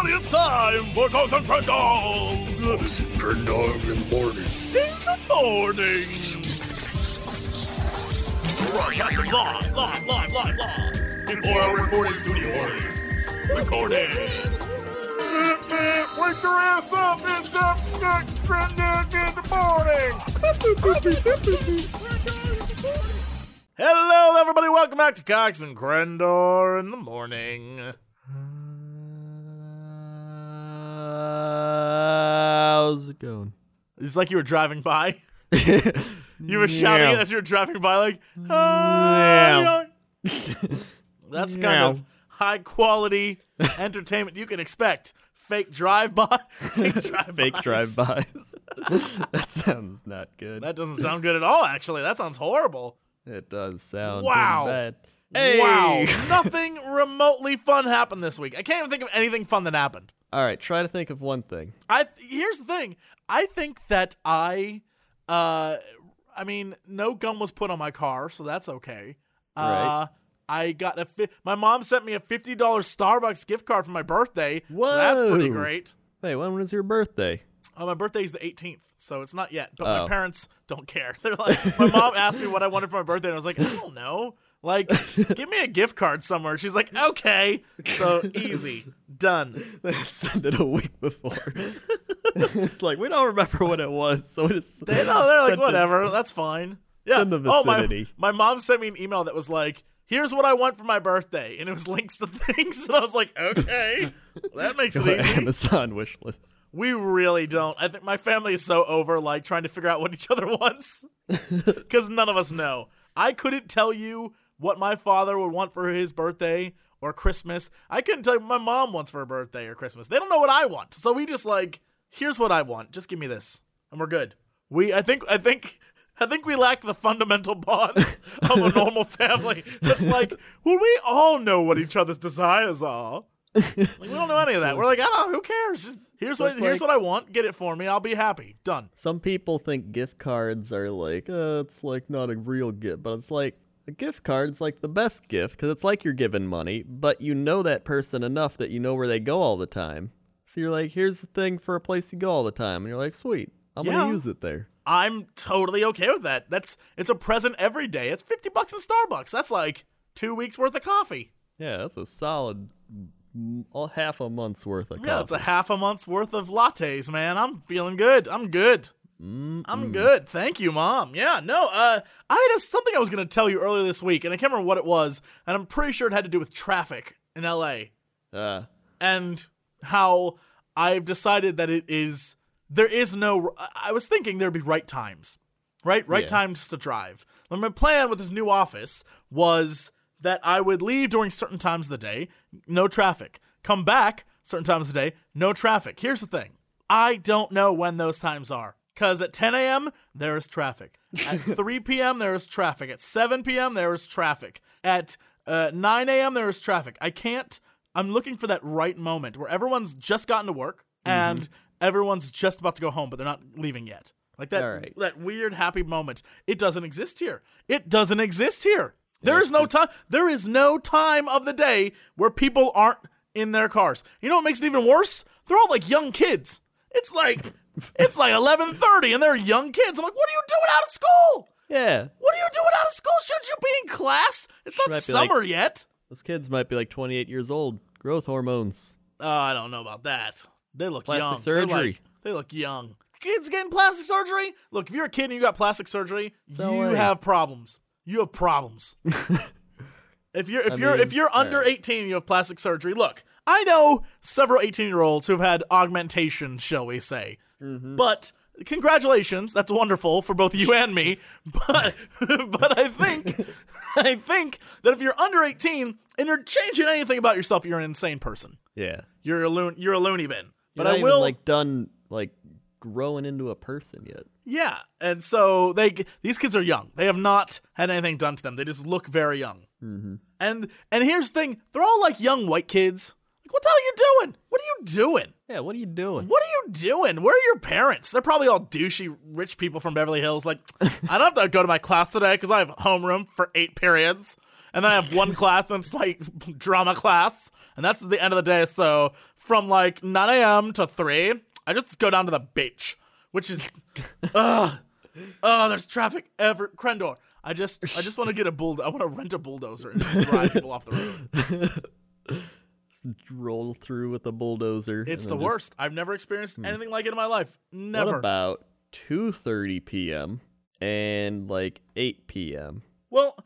[0.00, 4.44] everybody, it's time for Cox and Crendog Cox and Crendog in the morning.
[4.72, 6.08] in the morning.
[8.72, 11.26] Live, live, live, live, live.
[11.26, 12.98] Before our recording studio audience.
[13.54, 14.10] Recording.
[16.18, 20.12] Wake your ass up, it's up next Crendog in the morning.
[23.76, 24.68] Hello, everybody.
[24.68, 27.94] Welcome back to Cox and Crendor in the morning.
[32.90, 33.52] How's it going?
[33.98, 35.22] It's like you were driving by.
[36.42, 39.84] You were shouting it as you were driving by, like, "Ah,
[40.22, 40.54] yeah."
[41.30, 43.40] That's kind of high quality
[43.78, 45.12] entertainment you can expect.
[45.34, 48.54] Fake drive by, fake drive drive-bys.
[49.32, 50.62] that sounds not good.
[50.62, 51.62] That doesn't sound good at all.
[51.66, 52.96] Actually, that sounds horrible.
[53.26, 54.64] it does sound Wow.
[54.66, 54.94] bad.
[55.34, 55.60] Hey.
[55.60, 58.56] Wow, nothing remotely fun happened this week.
[58.56, 60.10] I can't even think of anything fun that happened.
[60.32, 61.72] All right, try to think of one thing.
[61.88, 62.96] I here's the thing.
[63.28, 64.82] I think that I,
[65.28, 65.76] uh,
[66.36, 69.16] I mean, no gum was put on my car, so that's okay.
[69.56, 70.08] Uh, Right.
[70.48, 73.92] I got a fi- my mom sent me a fifty dollars Starbucks gift card for
[73.92, 74.62] my birthday.
[74.68, 75.94] So that's pretty great.
[76.22, 77.42] Hey, when was your birthday?
[77.76, 79.70] Oh, my birthday is the 18th, so it's not yet.
[79.76, 80.06] But my Oh.
[80.08, 81.16] parents don't care.
[81.22, 83.44] They're like, my mom asked me what I wanted for my birthday, and I was
[83.46, 84.34] like, I don't know.
[84.62, 86.58] Like, give me a gift card somewhere.
[86.58, 87.62] She's like, okay.
[87.86, 88.84] So easy,
[89.16, 89.62] done.
[90.04, 91.32] Send it a week before.
[92.36, 95.48] it's like we don't remember what it was, so we just They know they're like,
[95.50, 96.78] sent it- whatever, that's fine.
[97.06, 97.24] Yeah.
[97.26, 100.76] oh my, my mom sent me an email that was like, here's what I want
[100.76, 104.12] for my birthday, and it was links to things, and I was like, okay,
[104.54, 105.34] that makes it easy.
[105.36, 106.52] Amazon wish list.
[106.72, 107.76] We really don't.
[107.80, 110.46] I think my family is so over like trying to figure out what each other
[110.46, 111.04] wants
[111.48, 112.88] because none of us know.
[113.16, 117.70] I couldn't tell you what my father would want for his birthday or Christmas.
[117.88, 120.06] I couldn't tell you what my mom wants for her birthday or Christmas.
[120.06, 121.80] They don't know what I want, so we just like,
[122.10, 122.92] here's what I want.
[122.92, 124.34] Just give me this, and we're good.
[124.68, 125.78] We, I think, I think.
[126.22, 129.64] I think we lack the fundamental bonds of a normal family.
[129.80, 130.34] It's like,
[130.64, 133.24] well, we all know what each other's desires are.
[133.54, 134.76] Like, we don't know any of that.
[134.76, 135.38] We're like, I don't know.
[135.38, 135.82] Who cares?
[135.82, 137.32] Just here's what That's here's like- what I want.
[137.32, 137.86] Get it for me.
[137.86, 138.56] I'll be happy.
[138.64, 138.90] Done.
[138.96, 143.14] Some people think gift cards are like, uh, it's like not a real gift, but
[143.18, 143.58] it's like
[143.90, 147.62] gift card's like the best gift because it's like you're giving money, but you know
[147.62, 150.12] that person enough that you know where they go all the time.
[150.46, 152.88] So you're like, here's the thing for a place you go all the time, and
[152.88, 153.92] you're like, sweet, I'm Yeah.
[153.92, 154.68] gonna use it there.
[154.86, 156.50] I'm totally okay with that.
[156.50, 158.08] That's it's a present every day.
[158.08, 159.30] It's fifty bucks in Starbucks.
[159.30, 159.84] That's like
[160.14, 161.32] two weeks worth of coffee.
[161.58, 162.70] Yeah, that's a solid
[163.70, 165.22] all half a month's worth of Yeah, coffee.
[165.22, 167.38] it's a half a month's worth of lattes, man.
[167.38, 168.26] I'm feeling good.
[168.26, 168.88] I'm good.
[169.22, 170.28] I'm good.
[170.28, 171.14] Thank you, mom.
[171.14, 172.00] Yeah, no, uh,
[172.30, 174.36] I had a, something I was going to tell you earlier this week, and I
[174.38, 177.16] can't remember what it was, and I'm pretty sure it had to do with traffic
[177.36, 177.74] in LA.
[178.32, 178.62] uh,
[179.00, 179.46] and
[179.82, 180.36] how
[180.76, 182.36] I've decided that it is
[182.70, 183.54] there is no.
[183.74, 185.38] I was thinking there'd be right times,
[185.84, 186.28] right, right Yeah.
[186.28, 187.24] times to drive.
[187.50, 191.86] And my plan with this new office was that I would leave during certain times
[191.86, 192.28] of the day,
[192.66, 193.40] no traffic.
[193.62, 196.00] Come back certain times of the day, no traffic.
[196.00, 196.52] Here's the thing:
[196.88, 198.76] I don't know when those times are.
[199.00, 200.98] Because at 10 a.m., there is traffic.
[201.26, 202.90] At 3 p.m., there is traffic.
[202.90, 204.60] At 7 p.m., there is traffic.
[204.84, 205.16] At
[205.46, 206.98] uh, 9 a.m., there is traffic.
[207.00, 207.60] I can't,
[207.94, 211.48] I'm looking for that right moment where everyone's just gotten to work and
[211.80, 214.12] everyone's just about to go home, but they're not leaving yet.
[214.38, 214.92] Like that, right.
[214.98, 216.22] that weird happy moment.
[216.46, 217.40] It doesn't exist here.
[217.68, 218.96] It doesn't exist here.
[219.22, 219.88] There is no time.
[220.10, 222.98] There is no time of the day where people aren't
[223.34, 224.04] in their cars.
[224.20, 225.24] You know what makes it even worse?
[225.46, 226.60] They're all like young kids.
[226.90, 227.54] It's like
[227.98, 229.98] it's like eleven thirty, and they're young kids.
[229.98, 231.48] I'm like, what are you doing out of school?
[231.68, 233.12] yeah, What are you doing out of school?
[233.24, 234.48] Shouldn't you be in class?
[234.66, 235.84] It's not Might be like- summer yet.
[236.08, 237.78] those kids might be like 28 years old.
[238.00, 238.96] Growth hormones.
[239.20, 240.42] Oh, I don't know about that.
[240.74, 241.38] They look Plastic young.
[241.38, 241.66] Surgery.
[241.92, 242.96] like- they look young.
[243.20, 244.54] Kids getting plastic surgery?
[244.70, 247.78] Look, if you're a kid and you got plastic surgery, So you have problems.
[248.06, 248.96] You have problems.
[250.34, 251.78] if you're if I you're mean, if you're under alright.
[251.78, 255.64] 18 and you have plastic surgery, look, I know several 18 year olds who've had
[255.70, 257.38] augmentation, shall we say.
[257.60, 257.96] Mm-hmm.
[257.96, 258.32] But
[258.64, 261.18] congratulations, that's wonderful for both you and me.
[261.66, 263.46] But but I think
[263.96, 267.84] I think that if you're under 18 and you're changing anything about yourself, you're an
[267.84, 268.58] insane person.
[268.74, 269.00] Yeah.
[269.22, 269.74] You're a loon.
[269.78, 270.52] You're a loony bin.
[270.74, 272.30] You're But I even, will like done like
[272.78, 274.24] growing into a person yet.
[274.44, 276.90] Yeah, and so they these kids are young.
[276.94, 278.56] They have not had anything done to them.
[278.56, 279.66] They just look very young.
[279.82, 280.14] Mm-hmm.
[280.40, 283.14] And and here's the thing: they're all like young white kids.
[283.50, 284.36] What the hell are you doing?
[284.48, 285.32] What are you doing?
[285.48, 286.28] Yeah, what are you doing?
[286.28, 287.22] What are you doing?
[287.22, 288.10] Where are your parents?
[288.10, 290.44] They're probably all douchey rich people from Beverly Hills.
[290.44, 293.50] Like, I don't have to go to my class today because I have homeroom for
[293.54, 294.36] eight periods,
[294.72, 296.16] and then I have one class and it's my
[296.56, 297.32] drama class.
[297.76, 298.66] and that's the end of the day.
[298.76, 300.72] So from like 9 a.m.
[300.74, 301.34] to 3,
[301.66, 302.98] I just go down to the beach,
[303.32, 303.68] which is,
[304.34, 304.78] ugh,
[305.42, 306.68] oh, there's traffic ever.
[306.68, 308.80] Crendor, I just, I just want to get a bull.
[308.82, 310.92] I want to rent a bulldozer and drive people off the
[312.28, 312.42] road.
[313.30, 315.04] Roll through with a bulldozer.
[315.06, 315.74] It's the just- worst.
[315.78, 316.64] I've never experienced hmm.
[316.64, 317.58] anything like it in my life.
[317.70, 318.18] What Never.
[318.18, 320.40] about 2:30 p.m.
[320.80, 322.82] and like 8 p.m.?
[323.10, 323.36] Well,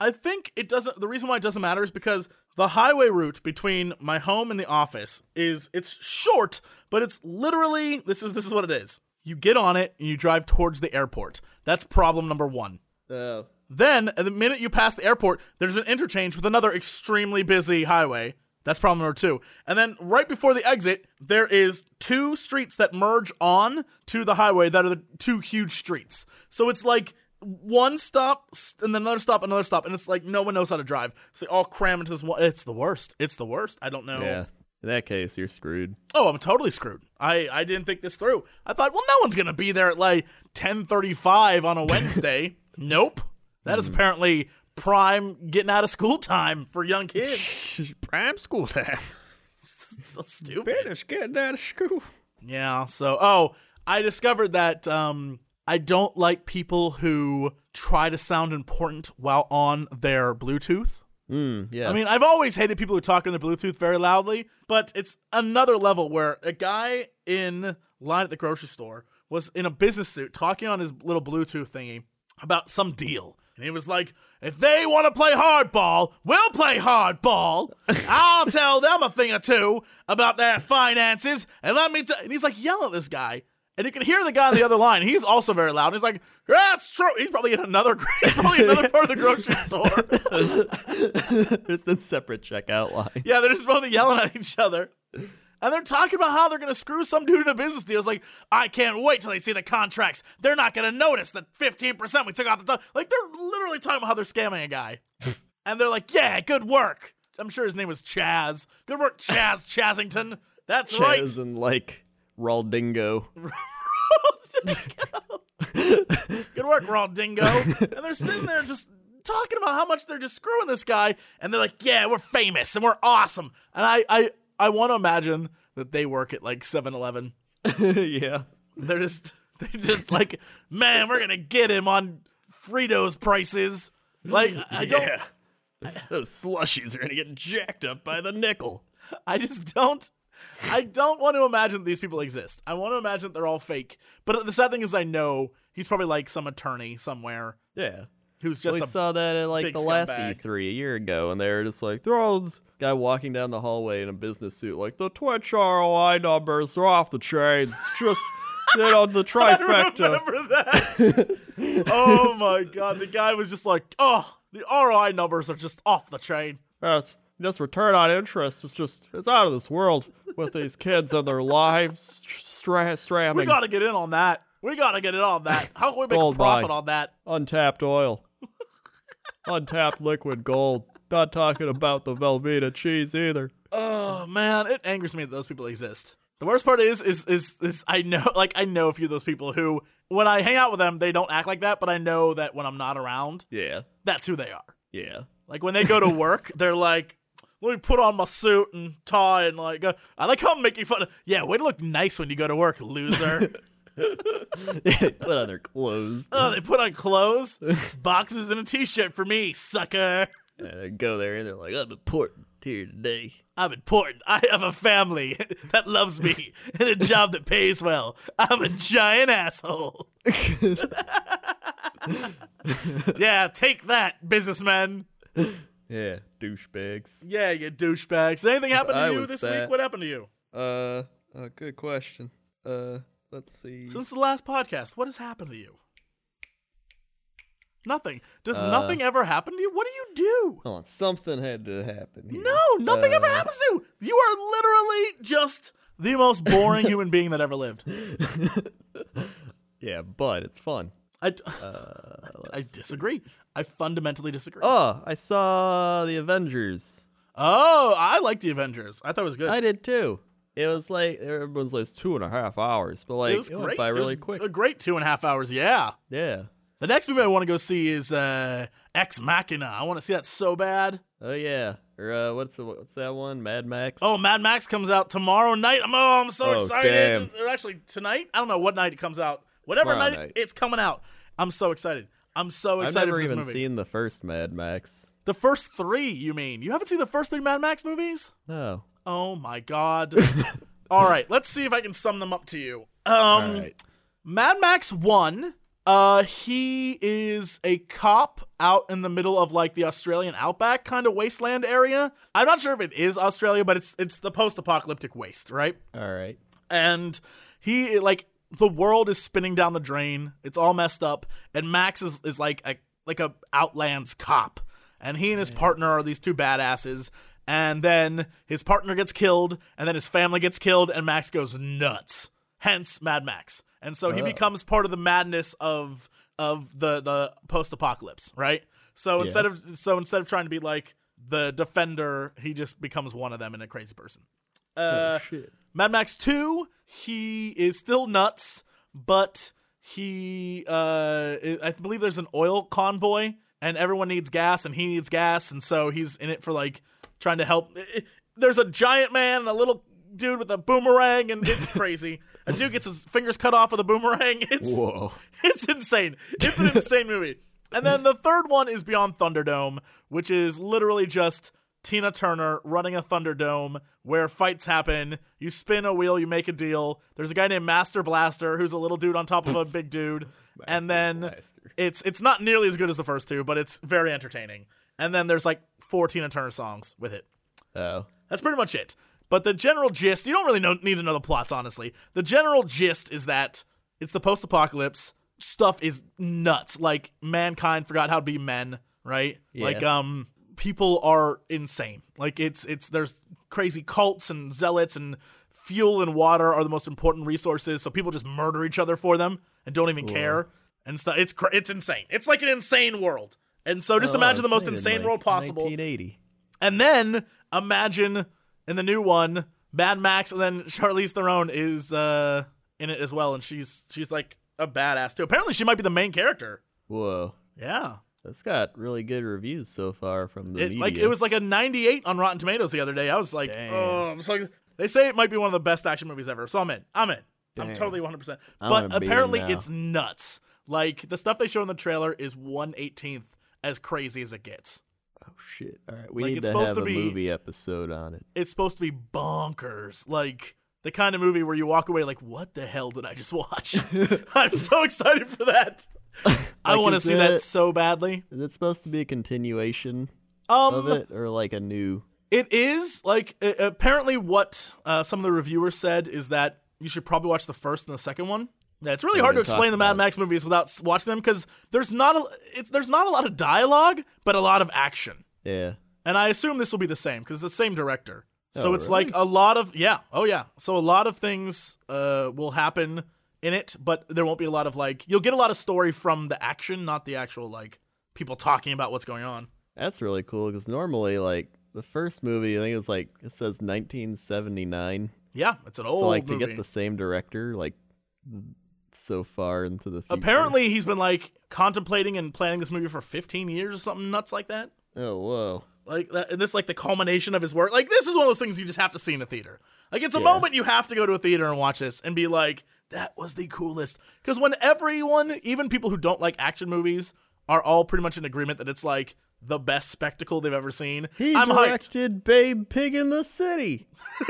[0.00, 1.00] I think it doesn't.
[1.00, 4.58] The reason why it doesn't matter is because the highway route between my home and
[4.58, 6.60] the office is it's short,
[6.90, 9.00] but it's literally this is this is what it is.
[9.24, 11.40] You get on it and you drive towards the airport.
[11.64, 12.80] That's problem number one.
[13.08, 13.46] Oh.
[13.70, 18.34] Then, the minute you pass the airport, there's an interchange with another extremely busy highway.
[18.64, 19.40] That's problem number two.
[19.66, 24.36] And then right before the exit, there is two streets that merge on to the
[24.36, 26.26] highway that are the two huge streets.
[26.48, 28.50] So it's like one stop
[28.80, 31.12] and then another stop, another stop, and it's like no one knows how to drive.
[31.32, 32.42] So they all cram into this one.
[32.42, 33.14] It's the worst.
[33.18, 33.78] It's the worst.
[33.82, 34.20] I don't know.
[34.20, 34.44] Yeah.
[34.82, 35.94] In that case, you're screwed.
[36.12, 37.02] Oh, I'm totally screwed.
[37.20, 38.44] I, I didn't think this through.
[38.66, 42.56] I thought, well, no one's gonna be there at like 10:35 on a Wednesday.
[42.76, 43.20] nope.
[43.64, 43.94] That is hmm.
[43.94, 47.92] apparently prime getting out of school time for young kids.
[48.00, 48.98] Prime school time.
[49.60, 50.76] so stupid.
[50.82, 52.02] Finish getting out of school.
[52.40, 52.86] Yeah.
[52.86, 53.54] So, oh,
[53.86, 59.88] I discovered that um, I don't like people who try to sound important while on
[59.96, 61.02] their Bluetooth.
[61.30, 61.88] Mm, yeah.
[61.88, 65.16] I mean, I've always hated people who talk on their Bluetooth very loudly, but it's
[65.32, 70.08] another level where a guy in line at the grocery store was in a business
[70.08, 72.02] suit talking on his little Bluetooth thingy
[72.42, 73.38] about some deal.
[73.56, 77.70] And he was like, if they want to play hardball, we'll play hardball.
[78.08, 81.46] I'll tell them a thing or two about their finances.
[81.62, 83.42] And let me tell And he's like yelling at this guy.
[83.78, 85.02] And you can hear the guy on the other line.
[85.02, 85.94] He's also very loud.
[85.94, 87.08] He's like, that's true.
[87.16, 89.88] He's probably in another, he's probably another part of the grocery store.
[91.66, 93.22] There's a separate checkout line.
[93.24, 94.90] Yeah, they're just both yelling at each other.
[95.62, 98.00] And they're talking about how they're going to screw some dude in a business deal.
[98.00, 100.24] It's like, I can't wait till they see the contracts.
[100.40, 102.82] They're not going to notice that 15% we took off the top.
[102.96, 104.98] Like, they're literally talking about how they're scamming a guy.
[105.64, 107.14] and they're like, yeah, good work.
[107.38, 108.66] I'm sure his name was Chaz.
[108.86, 110.38] Good work, Chaz Chazington.
[110.66, 111.20] That's right.
[111.20, 112.04] Chaz and like
[112.38, 113.26] Raldingo.
[115.74, 117.44] Good work, Raw Dingo.
[117.44, 118.88] and they're sitting there just
[119.24, 121.14] talking about how much they're just screwing this guy.
[121.40, 123.52] And they're like, yeah, we're famous and we're awesome.
[123.74, 124.30] And I, I,
[124.62, 127.32] I want to imagine that they work at like 7 Eleven.
[127.78, 128.42] yeah.
[128.76, 132.20] They're just, they're just like, man, we're going to get him on
[132.66, 133.90] Fritos prices.
[134.24, 135.20] Like, I don't,
[136.08, 138.84] Those slushies are gonna get jacked up by the nickel.
[139.26, 140.08] I just don't.
[140.70, 142.62] I don't want to imagine these people exist.
[142.66, 143.98] I want to imagine that they're all fake.
[144.24, 148.04] But the sad thing is, I know he's probably like some attorney somewhere Yeah.
[148.42, 150.42] Who's just we a saw that at like the last scumbag.
[150.42, 153.50] E3 a year ago, and they were just like, they're all this guy walking down
[153.50, 157.74] the hallway in a business suit, like the Twitch ROI numbers are off the chains.
[157.98, 158.20] Just
[158.76, 160.00] you know the trifecta.
[160.00, 161.38] remember that.
[161.90, 166.10] oh my god, the guy was just like, oh, the ROI numbers are just off
[166.10, 166.58] the chain.
[166.82, 170.06] Yes, this return on interest is just it's out of this world
[170.36, 174.42] with these kids and their lives stra- stramming We gotta get in on that.
[174.62, 175.70] We gotta get in on that.
[175.74, 176.78] How can we make Gold a profit mine.
[176.78, 177.14] on that?
[177.26, 178.24] untapped oil,
[179.46, 180.84] untapped liquid gold.
[181.10, 183.50] Not talking about the Velveeta cheese either.
[183.70, 186.16] Oh man, it angers me that those people exist.
[186.40, 189.10] The worst part is, is, is, is I know, like, I know a few of
[189.10, 191.88] those people who, when I hang out with them, they don't act like that, but
[191.88, 194.64] I know that when I'm not around, Yeah, that's who they are.
[194.90, 195.20] yeah.
[195.48, 197.16] Like when they go to work, they're like,
[197.60, 199.84] "Let me put on my suit and tie and like."
[200.16, 201.02] I like how I'm making fun.
[201.02, 203.52] Of, yeah, way to look nice when you go to work, loser.
[203.96, 206.28] They put on their clothes.
[206.32, 207.58] oh, they put on clothes,
[208.00, 210.28] boxes, and a t-shirt for me, sucker.
[210.58, 213.32] And they go there and they're like, I'm important here today.
[213.56, 214.22] I'm important.
[214.26, 215.36] I have a family
[215.72, 218.16] that loves me and a job that pays well.
[218.38, 220.08] I'm a giant asshole.
[223.16, 225.06] yeah, take that, businessman.
[225.88, 227.24] Yeah, douchebags.
[227.26, 228.48] Yeah, you douchebags.
[228.48, 229.62] Anything happen to I you this that.
[229.62, 229.70] week?
[229.70, 230.28] What happened to you?
[230.54, 231.02] Uh,
[231.36, 232.30] uh, good question.
[232.64, 232.98] Uh,
[233.32, 233.88] let's see.
[233.88, 235.76] Since the last podcast, what has happened to you?
[237.84, 238.20] Nothing.
[238.44, 239.70] Does Uh, nothing ever happen to you?
[239.74, 240.60] What do you do?
[240.62, 242.40] Hold on, something had to happen here.
[242.42, 243.86] No, nothing ever Uh, happens to you.
[244.00, 247.82] You are literally just the most boring human being that ever lived.
[249.80, 250.92] Yeah, but it's fun.
[251.20, 253.20] I, d- Uh, I disagree.
[253.56, 254.60] I fundamentally disagree.
[254.64, 257.08] Oh, I saw the Avengers.
[257.34, 259.00] oh, I like the Avengers.
[259.04, 259.48] I thought it was good.
[259.48, 260.20] I did too.
[260.54, 263.62] It was like everyone's like two and a half hours, but like it was went
[263.62, 263.76] great.
[263.78, 264.42] by It really was quick.
[264.42, 265.50] A great two and a half hours.
[265.50, 265.92] Yeah.
[266.10, 266.42] Yeah.
[266.80, 269.66] The next movie I want to go see is uh, Ex Machina.
[269.66, 271.00] I want to see that so bad.
[271.20, 271.76] Oh yeah.
[271.96, 273.42] Or uh, what's the, what's that one?
[273.42, 274.02] Mad Max.
[274.02, 275.80] Oh, Mad Max comes out tomorrow night.
[275.84, 276.90] I'm oh, I'm so Oh, excited.
[277.30, 277.44] damn.
[277.44, 278.26] Or actually tonight.
[278.34, 279.44] I don't know what night it comes out.
[279.64, 280.32] Whatever night, night.
[280.34, 281.02] it's coming out.
[281.38, 282.08] I'm so excited.
[282.34, 283.00] I'm so excited.
[283.02, 283.52] I've never even movie.
[283.52, 285.12] seen the first Mad Max.
[285.24, 286.10] the first three.
[286.10, 288.32] You mean you haven't seen the first three Mad Max movies?
[288.48, 288.82] No.
[289.06, 290.14] Oh my god.
[290.90, 292.86] All right, let's see if I can sum them up to you.
[293.06, 293.82] Um, right.
[294.24, 295.54] Mad Max 1,
[295.84, 301.06] uh he is a cop out in the middle of like the Australian outback kind
[301.06, 302.12] of wasteland area.
[302.34, 305.76] I'm not sure if it is Australia, but it's it's the post-apocalyptic waste, right?
[305.94, 306.38] All right.
[306.70, 307.18] And
[307.58, 310.34] he like the world is spinning down the drain.
[310.44, 314.60] It's all messed up and Max is is like a like a outlands cop.
[315.00, 317.10] And he and his partner are these two badasses.
[317.46, 321.58] And then his partner gets killed, and then his family gets killed, and Max goes
[321.58, 322.30] nuts.
[322.58, 323.64] Hence Mad Max.
[323.80, 326.08] And so he becomes part of the madness of
[326.38, 328.62] of the the post apocalypse, right?
[328.94, 329.24] So Yeah.
[329.24, 330.94] instead of so instead of trying to be like
[331.28, 334.22] the defender, he just becomes one of them and a crazy person.
[334.76, 335.52] Uh, shit.
[335.74, 338.62] Mad Max 2, he is still nuts,
[338.94, 344.86] but he uh I believe there's an oil convoy and everyone needs gas and he
[344.86, 346.82] needs gas and so he's in it for like
[347.22, 347.74] trying to help
[348.36, 352.20] there's a giant man and a little dude with a boomerang and it's crazy.
[352.46, 354.42] a dude gets his fingers cut off with a boomerang.
[354.50, 355.12] It's Whoa.
[355.44, 356.16] it's insane.
[356.32, 357.36] It's an insane movie.
[357.72, 361.52] And then the third one is Beyond Thunderdome, which is literally just
[361.82, 365.18] Tina Turner running a Thunderdome where fights happen.
[365.38, 367.00] You spin a wheel, you make a deal.
[367.16, 369.88] There's a guy named Master Blaster who's a little dude on top of a big
[369.88, 370.26] dude.
[370.66, 371.72] and then Blaster.
[371.78, 374.66] it's it's not nearly as good as the first two, but it's very entertaining.
[374.98, 375.60] And then there's like
[375.92, 377.26] four Tina Turner songs with it.
[377.76, 378.06] Oh.
[378.30, 378.96] That's pretty much it.
[379.28, 381.92] But the general gist, you don't really know, need to know the plots, honestly.
[382.14, 383.62] The general gist is that
[384.00, 385.12] it's the post apocalypse.
[385.38, 386.80] Stuff is nuts.
[386.80, 389.36] Like, mankind forgot how to be men, right?
[389.52, 389.64] Yeah.
[389.64, 392.00] Like, um, people are insane.
[392.16, 393.20] Like, it's, it's, there's
[393.50, 395.18] crazy cults and zealots, and
[395.50, 397.82] fuel and water are the most important resources.
[397.82, 400.48] So people just murder each other for them and don't even care.
[400.86, 401.16] And stuff.
[401.18, 402.06] It's, cra- it's insane.
[402.08, 403.36] It's like an insane world.
[403.64, 405.62] And so just Oh, imagine the most insane like, world possible.
[405.64, 406.18] 1980.
[406.60, 408.26] And then imagine
[408.66, 412.44] in the new one, Mad Max, and then Charlize Theron is uh,
[412.78, 415.22] in it as well, and she's she's like a badass too.
[415.22, 416.62] Apparently, she might be the main character.
[416.88, 417.34] Whoa.
[417.56, 420.80] Yeah, That's got really good reviews so far from the it media.
[420.80, 423.10] like it was like a 98 on Rotten Tomatoes the other day.
[423.10, 425.86] I was like, oh, I'm so they say it might be one of the best
[425.86, 426.46] action movies ever.
[426.46, 426.84] So I'm in.
[426.94, 427.18] I'm in.
[427.58, 428.18] I'm totally 100.
[428.18, 430.40] percent But wanna be in apparently, it's nuts.
[430.66, 433.24] Like the stuff they show in the trailer is 118th
[433.64, 434.82] as crazy as it gets.
[435.24, 435.78] Oh shit!
[435.88, 438.24] All right, we Like, need it's to have to a movie episode on it.
[438.34, 440.08] it's supposed to be bonkers.
[440.08, 443.14] Like the kind of movie where you walk away like, what the hell did I
[443.14, 443.76] just watch?
[444.34, 445.86] I'm so excited for that.
[446.64, 448.24] I want to see that it- so badly.
[448.30, 450.10] Is it supposed to be a continuation
[450.48, 452.02] Um, of it, or like a new?
[452.30, 457.04] it is like apparently what uh, some of the reviewers said is that you should
[457.04, 458.48] probably watch the first and the second one.
[458.82, 459.96] Yeah, it's really hard to explain the Mad.
[459.96, 462.24] Max movies without watching them because there's not a
[462.54, 465.24] it's there's not a lot of dialogue, but a lot of action.
[465.44, 465.74] Yeah.
[466.04, 468.26] And I assume this will be the same because it's the same director.
[468.54, 469.04] So Oh, it's really?
[469.06, 470.44] like a lot of yeah, oh yeah.
[470.58, 473.04] So a lot of things uh will happen
[473.40, 475.56] in it, but there won't be a lot of like you'll get a lot of
[475.56, 477.78] story from the action, not the actual like
[478.14, 479.46] people talking about what's going on.
[479.76, 483.32] That's really cool because normally, like the first movie, I think it was like it
[483.32, 485.10] says 1979.
[485.34, 487.72] Yeah, it's an old so like to get the same director, like
[488.94, 490.14] so far into the future.
[490.14, 494.32] Apparently, he's been like contemplating and planning this movie for 15 years or something nuts
[494.32, 494.70] like that.
[494.96, 495.64] Oh whoa!
[495.86, 497.72] Like that, and this is like the culmination of his work.
[497.72, 499.60] Like this is one of those things you just have to see in a theater.
[499.90, 500.24] Like it's a Yeah.
[500.24, 503.12] moment you have to go to a theater and watch this and be like, that
[503.16, 503.98] was the coolest.
[504.22, 507.14] Because when everyone, even people who don't like action movies,
[507.48, 511.08] are all pretty much in agreement that it's like the best spectacle they've ever seen.
[511.18, 511.66] He I'm hyped.
[511.66, 513.88] directed Babe Pig in the City.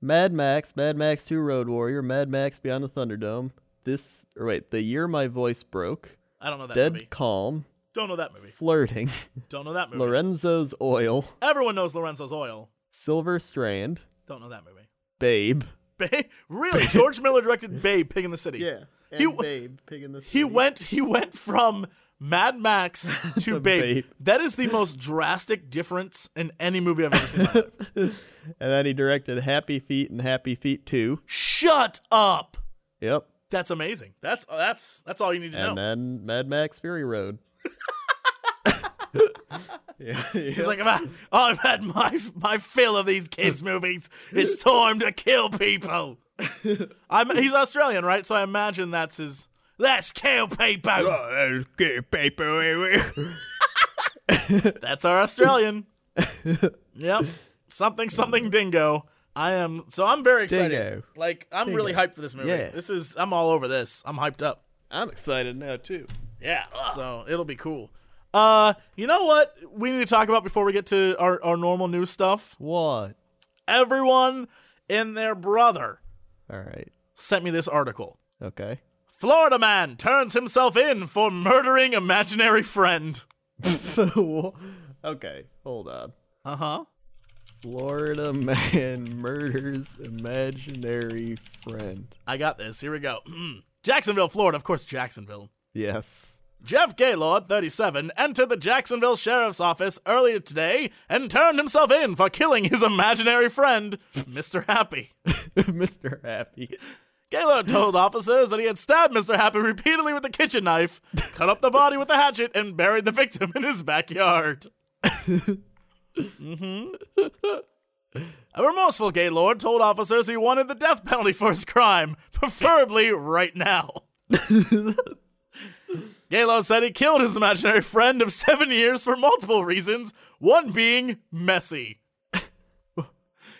[0.00, 3.50] Mad Max, Mad Max 2 Road Warrior, Mad Max Beyond the Thunderdome.
[3.84, 6.84] This, or wait, The Year My Voice Broke, I don't know that movie.
[6.84, 7.06] Dead movie.
[7.10, 8.50] Calm, Don't know that movie.
[8.50, 9.10] Flirting,
[9.48, 9.98] Don't know that movie.
[10.00, 12.68] Lorenzo's Oil, Everyone knows Lorenzo's Oil.
[12.92, 14.88] Silver Strand, Don't know that movie.
[15.18, 15.64] Babe.
[15.98, 16.86] Babe, really?
[16.86, 18.66] George Miller directed Babe, Pig in the City.
[18.68, 20.38] and He- Babe Pig in the City.
[20.38, 21.86] He went he went from
[22.20, 23.08] Mad Max
[23.42, 24.04] to Babe.
[24.20, 27.40] That is the most drastic difference in any movie I've ever seen.
[27.40, 27.52] in my
[28.06, 28.24] life.
[28.60, 31.20] and then he directed Happy Feet and Happy Feet 2.
[31.26, 32.56] Shut up.
[33.00, 33.26] Yep.
[33.50, 34.12] That's amazing.
[34.20, 35.82] That's that's that's all you need to And know.
[35.82, 37.38] then Mad Max Fury Road.
[39.98, 44.08] yeah, He's like, "I've had, I've had my my fill of these kids' movies.
[44.32, 46.18] It's time to kill people.
[47.10, 48.24] I'm, he's Australian, right?
[48.26, 49.48] So I imagine that's his.
[49.78, 50.92] Let's kill people.
[51.78, 53.32] Kill people.
[54.80, 55.86] That's our Australian.
[56.94, 57.24] yep.
[57.68, 59.06] Something something dingo.
[59.36, 60.70] I am so I'm very excited.
[60.70, 61.02] Dingo.
[61.16, 62.48] Like I'm really hyped for this movie.
[62.48, 62.70] Yeah.
[62.70, 64.02] This is I'm all over this.
[64.04, 64.64] I'm hyped up.
[64.90, 66.06] I'm excited now too.
[66.40, 66.64] Yeah.
[66.94, 67.90] So it'll be cool.
[68.34, 71.56] Uh, you know what we need to talk about before we get to our, our
[71.56, 72.54] normal news stuff?
[72.58, 73.16] What?
[73.66, 74.48] Everyone
[74.88, 76.00] and their brother
[76.50, 76.88] All right.
[77.14, 78.18] sent me this article.
[78.42, 78.80] Okay.
[79.18, 83.20] Florida man turns himself in for murdering imaginary friend.
[83.66, 85.44] okay.
[85.64, 86.12] Hold on.
[86.44, 86.84] Uh huh.
[87.60, 91.36] Florida man murders imaginary
[91.68, 92.06] friend.
[92.28, 92.80] I got this.
[92.80, 93.18] Here we go.
[93.82, 94.54] Jacksonville, Florida.
[94.54, 95.50] Of course, Jacksonville.
[95.74, 96.38] Yes.
[96.62, 102.30] Jeff Gaylord, 37, entered the Jacksonville Sheriff's Office earlier today and turned himself in for
[102.30, 104.64] killing his imaginary friend, Mr.
[104.66, 105.10] Happy.
[105.56, 106.24] Mr.
[106.24, 106.70] Happy.
[107.30, 109.36] Gaylord told officers that he had stabbed Mr.
[109.36, 111.00] Happy repeatedly with a kitchen knife,
[111.34, 114.66] cut up the body with a hatchet, and buried the victim in his backyard.
[115.26, 116.86] hmm
[118.54, 123.54] A remorseful Gaylord told officers he wanted the death penalty for his crime, preferably right
[123.54, 123.90] now.
[126.30, 131.18] Gaylord said he killed his imaginary friend of seven years for multiple reasons, one being
[131.32, 132.00] messy.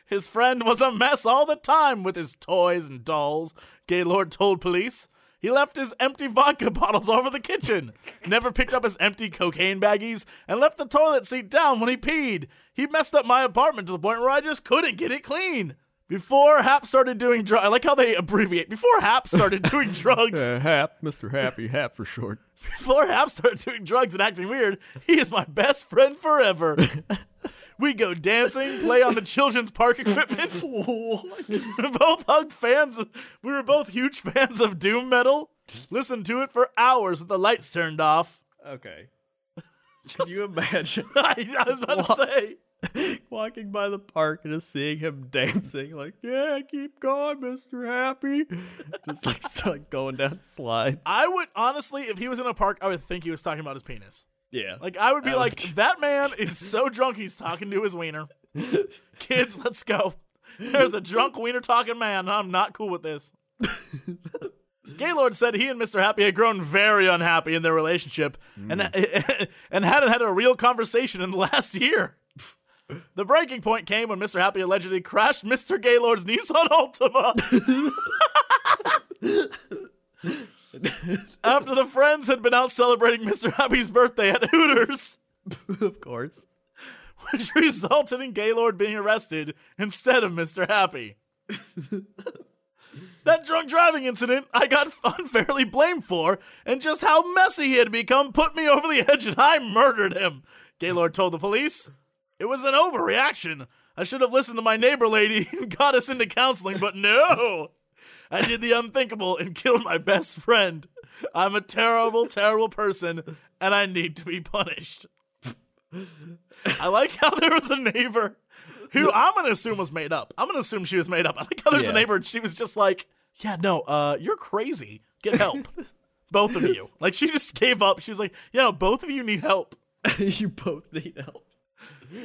[0.09, 3.55] His friend was a mess all the time with his toys and dolls,
[3.87, 5.09] Gaylord told police.
[5.41, 7.93] He left his empty vodka bottles over the kitchen,
[8.27, 11.97] never picked up his empty cocaine baggies, and left the toilet seat down when he
[11.97, 12.47] peed.
[12.75, 15.77] He messed up my apartment to the point where I just couldn't get it clean.
[16.09, 18.71] Before Hap started doing drugs, I like how they abbreviate.
[18.71, 21.31] Before Hap started doing drugs, Uh, Hap, Mr.
[21.31, 22.41] Happy, Hap for short.
[22.79, 26.77] before Hap started doing drugs and acting weird, he is my best friend forever.
[27.79, 30.63] we go dancing, play on the children's park equipment.
[30.63, 32.99] we both hug fans.
[33.43, 35.51] We were both huge fans of doom metal.
[35.91, 38.41] Listened to it for hours with the lights turned off.
[38.67, 39.09] Okay.
[40.09, 42.57] Can you imagine I, I was about to say.
[43.29, 47.85] walking by the park and just seeing him dancing, like, yeah, keep going, Mr.
[47.85, 48.45] Happy.
[49.09, 50.99] just like, like going down slides.
[51.05, 53.61] I would honestly, if he was in a park, I would think he was talking
[53.61, 54.25] about his penis.
[54.51, 54.77] Yeah.
[54.81, 57.83] Like I would be I like, would- that man is so drunk he's talking to
[57.83, 58.27] his wiener.
[59.19, 60.15] Kids, let's go.
[60.59, 62.29] There's a drunk wiener talking man.
[62.29, 63.33] I'm not cool with this.
[64.97, 66.01] Gaylord said he and Mr.
[66.01, 68.81] Happy had grown very unhappy in their relationship and
[69.71, 72.17] and hadn't had a real conversation in the last year.
[73.15, 74.41] The breaking point came when Mr.
[74.41, 75.81] Happy allegedly crashed Mr.
[75.81, 77.35] Gaylord's Nissan Altima.
[81.45, 83.53] After the friends had been out celebrating Mr.
[83.53, 85.19] Happy's birthday at Hooters
[85.81, 86.47] of course.
[87.31, 90.69] which resulted in Gaylord being arrested instead of Mr.
[90.69, 91.17] Happy.
[93.25, 97.91] that drunk driving incident I got unfairly blamed for, and just how messy he had
[97.91, 100.43] become put me over the edge, and I murdered him,
[100.79, 101.91] Gaylord told the police.
[102.39, 103.67] It was an overreaction.
[103.97, 107.71] I should have listened to my neighbor lady and got us into counseling, but no!
[108.31, 110.87] I did the unthinkable and killed my best friend.
[111.35, 113.23] I'm a terrible, terrible person,
[113.61, 115.07] and I need to be punished.
[116.81, 118.37] I like how there was a neighbor
[118.93, 120.35] who I'm gonna assume was made up.
[120.37, 121.37] I'm gonna assume she was made up.
[121.39, 121.91] I like how there's Yeah.
[121.91, 125.03] a neighbor and she was just like, "Yeah, no, uh, you're crazy.
[125.23, 125.67] Get help,
[126.31, 128.01] both of you." Like she just gave up.
[128.01, 129.77] She was like, "Yeah, both of you need help."
[130.19, 131.45] you both need help.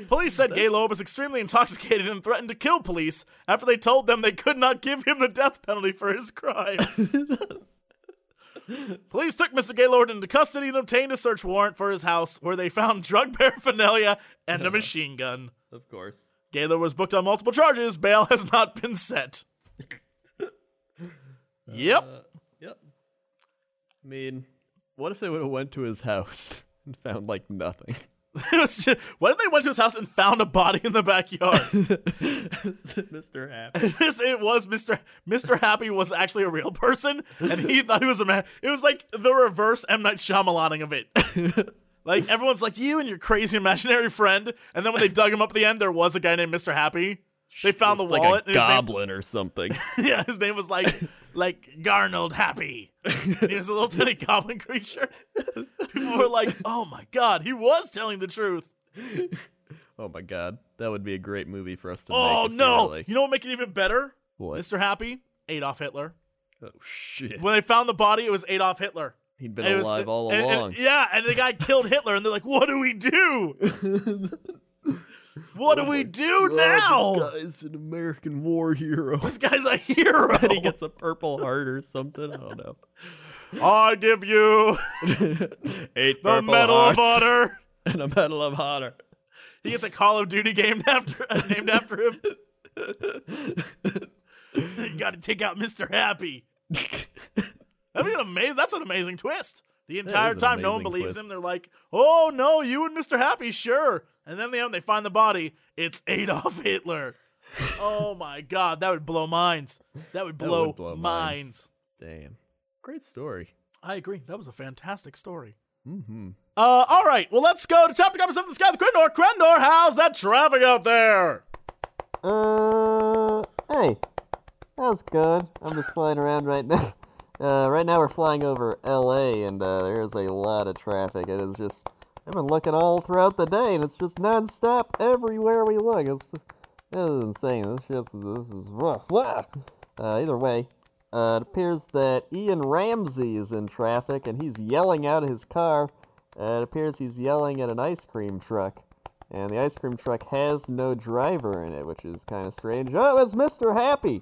[0.07, 4.21] Police said Gaylord was extremely intoxicated and threatened to kill police after they told them
[4.21, 6.77] they could not give him the death penalty for his crime.
[9.09, 9.75] police took Mr.
[9.75, 13.37] Gaylord into custody and obtained a search warrant for his house, where they found drug
[13.37, 14.17] paraphernalia
[14.47, 15.51] and a machine gun.
[15.71, 16.33] Of course.
[16.51, 17.97] Gaylord was booked on multiple charges.
[17.97, 19.43] Bail has not been set.
[21.71, 22.03] yep.
[22.03, 22.21] Uh,
[22.59, 22.77] yep.
[24.03, 24.45] I mean,
[24.95, 27.95] what if they would have went to his house and found like nothing?
[28.51, 28.87] Just-
[29.19, 31.59] what if they went to his house and found a body in the backyard?
[32.41, 33.49] Mr.
[33.51, 33.93] Happy.
[33.99, 34.99] it was Mr.
[35.27, 35.59] Mr.
[35.59, 38.43] Happy was actually a real person, and he thought he was a man.
[38.61, 41.75] It was like the reverse M Night Shyamalaning of it.
[42.05, 45.41] like everyone's like you and your crazy imaginary friend, and then when they dug him
[45.41, 46.73] up at the end, there was a guy named Mr.
[46.73, 47.19] Happy.
[47.61, 48.23] They found the It's wallet.
[48.23, 49.71] like and a his name- goblin or something.
[49.99, 50.87] yeah, his name was like
[51.35, 52.91] like Garnold Happy.
[53.05, 55.09] He was a little tiny goblin creature.
[55.91, 58.65] People were like, "Oh my god, he was telling the truth."
[59.99, 62.45] oh my god, that would be a great movie for us to Oh make.
[62.45, 62.85] if we no!
[62.87, 64.15] like- You know what make it even better?
[64.37, 64.59] What?
[64.59, 64.77] Mr.
[64.79, 65.19] Happy,
[65.49, 66.13] Adolf Hitler.
[66.61, 67.41] Oh shit.
[67.41, 69.15] When they found the body, it was Adolf Hitler.
[69.37, 70.75] He'd been And it was- alive all and- and- along.
[70.77, 74.29] yeah, and the guy killed Hitler, and they're like, "What do we do?
[75.55, 77.13] what do we do now?
[77.15, 79.17] This guy's an American war hero.
[79.17, 80.29] This guy's a hero.
[80.41, 82.31] and he gets a purple heart or something.
[82.31, 82.75] I don't know.
[83.61, 84.77] I give you
[85.95, 86.97] Eight the Medal of.
[86.97, 87.59] Honor.
[87.85, 88.95] and a Medal of Honor.
[89.63, 92.19] He gets a Call of Duty game after uh, named after him.
[94.55, 95.89] you got to take out Mr.
[95.89, 96.45] Happy.
[96.71, 98.55] That'd be an amazing.
[98.55, 99.61] That's an amazing twist.
[99.87, 101.19] The entire time, no one believes twist.
[101.19, 101.27] him.
[101.27, 103.17] They're like, "Oh no, you and Mr.
[103.17, 105.53] Happy, sure." And then they they find the body.
[105.77, 107.15] It's Adolf Hitler.
[107.79, 109.79] oh my God, that would blow minds.
[110.13, 111.69] That would That blow, would blow minds.
[111.99, 112.21] minds.
[112.21, 112.37] Damn.
[112.81, 113.49] Great story.
[113.81, 114.21] I agree.
[114.25, 115.55] That was a fantastic story.
[115.87, 116.29] Mm-hmm.
[116.55, 117.29] Uh, all right.
[117.31, 118.71] Well, let's go to chapter number seven of the sky.
[118.71, 119.09] The Crendor.
[119.13, 121.43] Crendor, how's that traffic out there?
[122.23, 123.97] Uh, hey,
[124.77, 125.47] that's good.
[125.61, 126.93] I'm just flying around right now.
[127.39, 129.43] Uh, right now we're flying over L.A.
[129.43, 131.27] and uh, there's a lot of traffic.
[131.27, 131.89] It is just
[132.25, 136.07] I've been looking all throughout the day and it's just nonstop everywhere we look.
[136.07, 136.45] It's just,
[136.89, 137.63] this is insane.
[137.63, 139.03] This shit's this is rough.
[139.11, 140.69] Uh, either way,
[141.11, 145.43] uh, it appears that Ian Ramsey is in traffic and he's yelling out of his
[145.43, 145.89] car.
[146.39, 148.83] Uh, it appears he's yelling at an ice cream truck.
[149.29, 152.91] And the ice cream truck has no driver in it, which is kind of strange.
[152.93, 153.75] Oh, it's Mr.
[153.75, 154.21] Happy!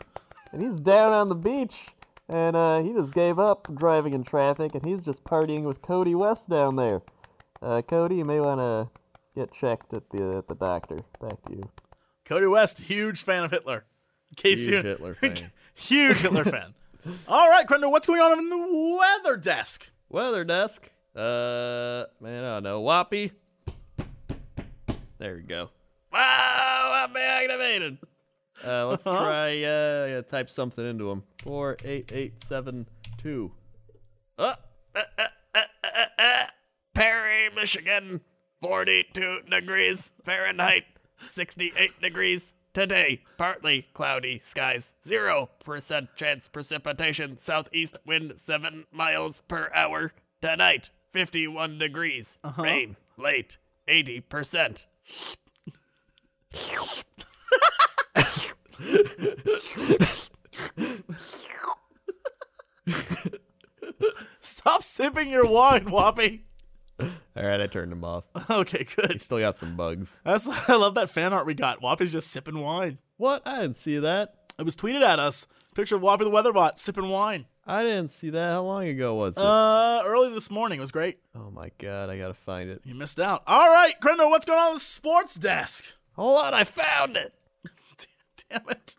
[0.51, 1.89] And he's down on the beach.
[2.27, 6.15] And uh, he just gave up driving in traffic, and he's just partying with Cody
[6.15, 7.01] West down there.
[7.61, 8.89] Uh, Cody, you may want to
[9.39, 10.99] get checked at the at the doctor.
[11.19, 11.69] Back to you.
[12.25, 13.85] Cody West, huge fan of Hitler.
[14.31, 15.51] In case Huge you, Hitler fan.
[15.75, 16.73] huge Hitler fan.
[17.27, 19.89] All right, Crendor, what's going on in the weather desk?
[20.09, 20.89] Weather desk.
[21.15, 22.81] Uh, man, I don't know.
[22.81, 23.31] Whoppy.
[25.17, 25.69] There we go.
[26.11, 27.97] Wow, Whoppy activated.
[28.65, 29.23] Uh, let's Uh-huh.
[29.23, 31.23] try uh type something into him.
[31.43, 32.87] Four eight eight seven
[33.21, 33.51] two.
[34.37, 34.55] Uh,
[34.95, 36.45] uh, uh, uh, uh, uh,
[37.55, 38.21] Michigan,
[38.61, 40.83] forty-two degrees Fahrenheit,
[41.27, 43.23] sixty-eight degrees today.
[43.37, 44.93] Partly cloudy skies.
[45.05, 47.37] Zero percent chance precipitation.
[47.37, 50.13] Southeast wind seven miles per hour.
[50.41, 52.37] Tonight, fifty-one degrees.
[52.43, 52.63] uh-huh.
[52.63, 54.85] Rain late, eighty percent.
[64.41, 66.45] Stop sipping your wine, Whoppy.
[67.35, 68.25] All right, I turned him off.
[68.49, 69.13] Okay, good.
[69.13, 70.19] He Still got some bugs.
[70.25, 71.81] That's I love that fan art we got.
[71.81, 72.97] Whoppy's just sipping wine.
[73.17, 73.41] What?
[73.45, 74.35] I didn't see that.
[74.59, 75.47] It was tweeted at us.
[75.75, 77.45] Picture of Whoppy the Weatherbot sipping wine.
[77.65, 78.51] I didn't see that.
[78.53, 79.43] How long ago was it?
[79.43, 80.79] Uh, early this morning.
[80.79, 81.19] It was great.
[81.35, 82.81] oh my god, I gotta find it.
[82.83, 83.43] You missed out.
[83.47, 85.85] All right, Crendor, what's going on in the sports desk?
[86.17, 87.33] Hold on, I found it.
[88.49, 88.95] Damn it.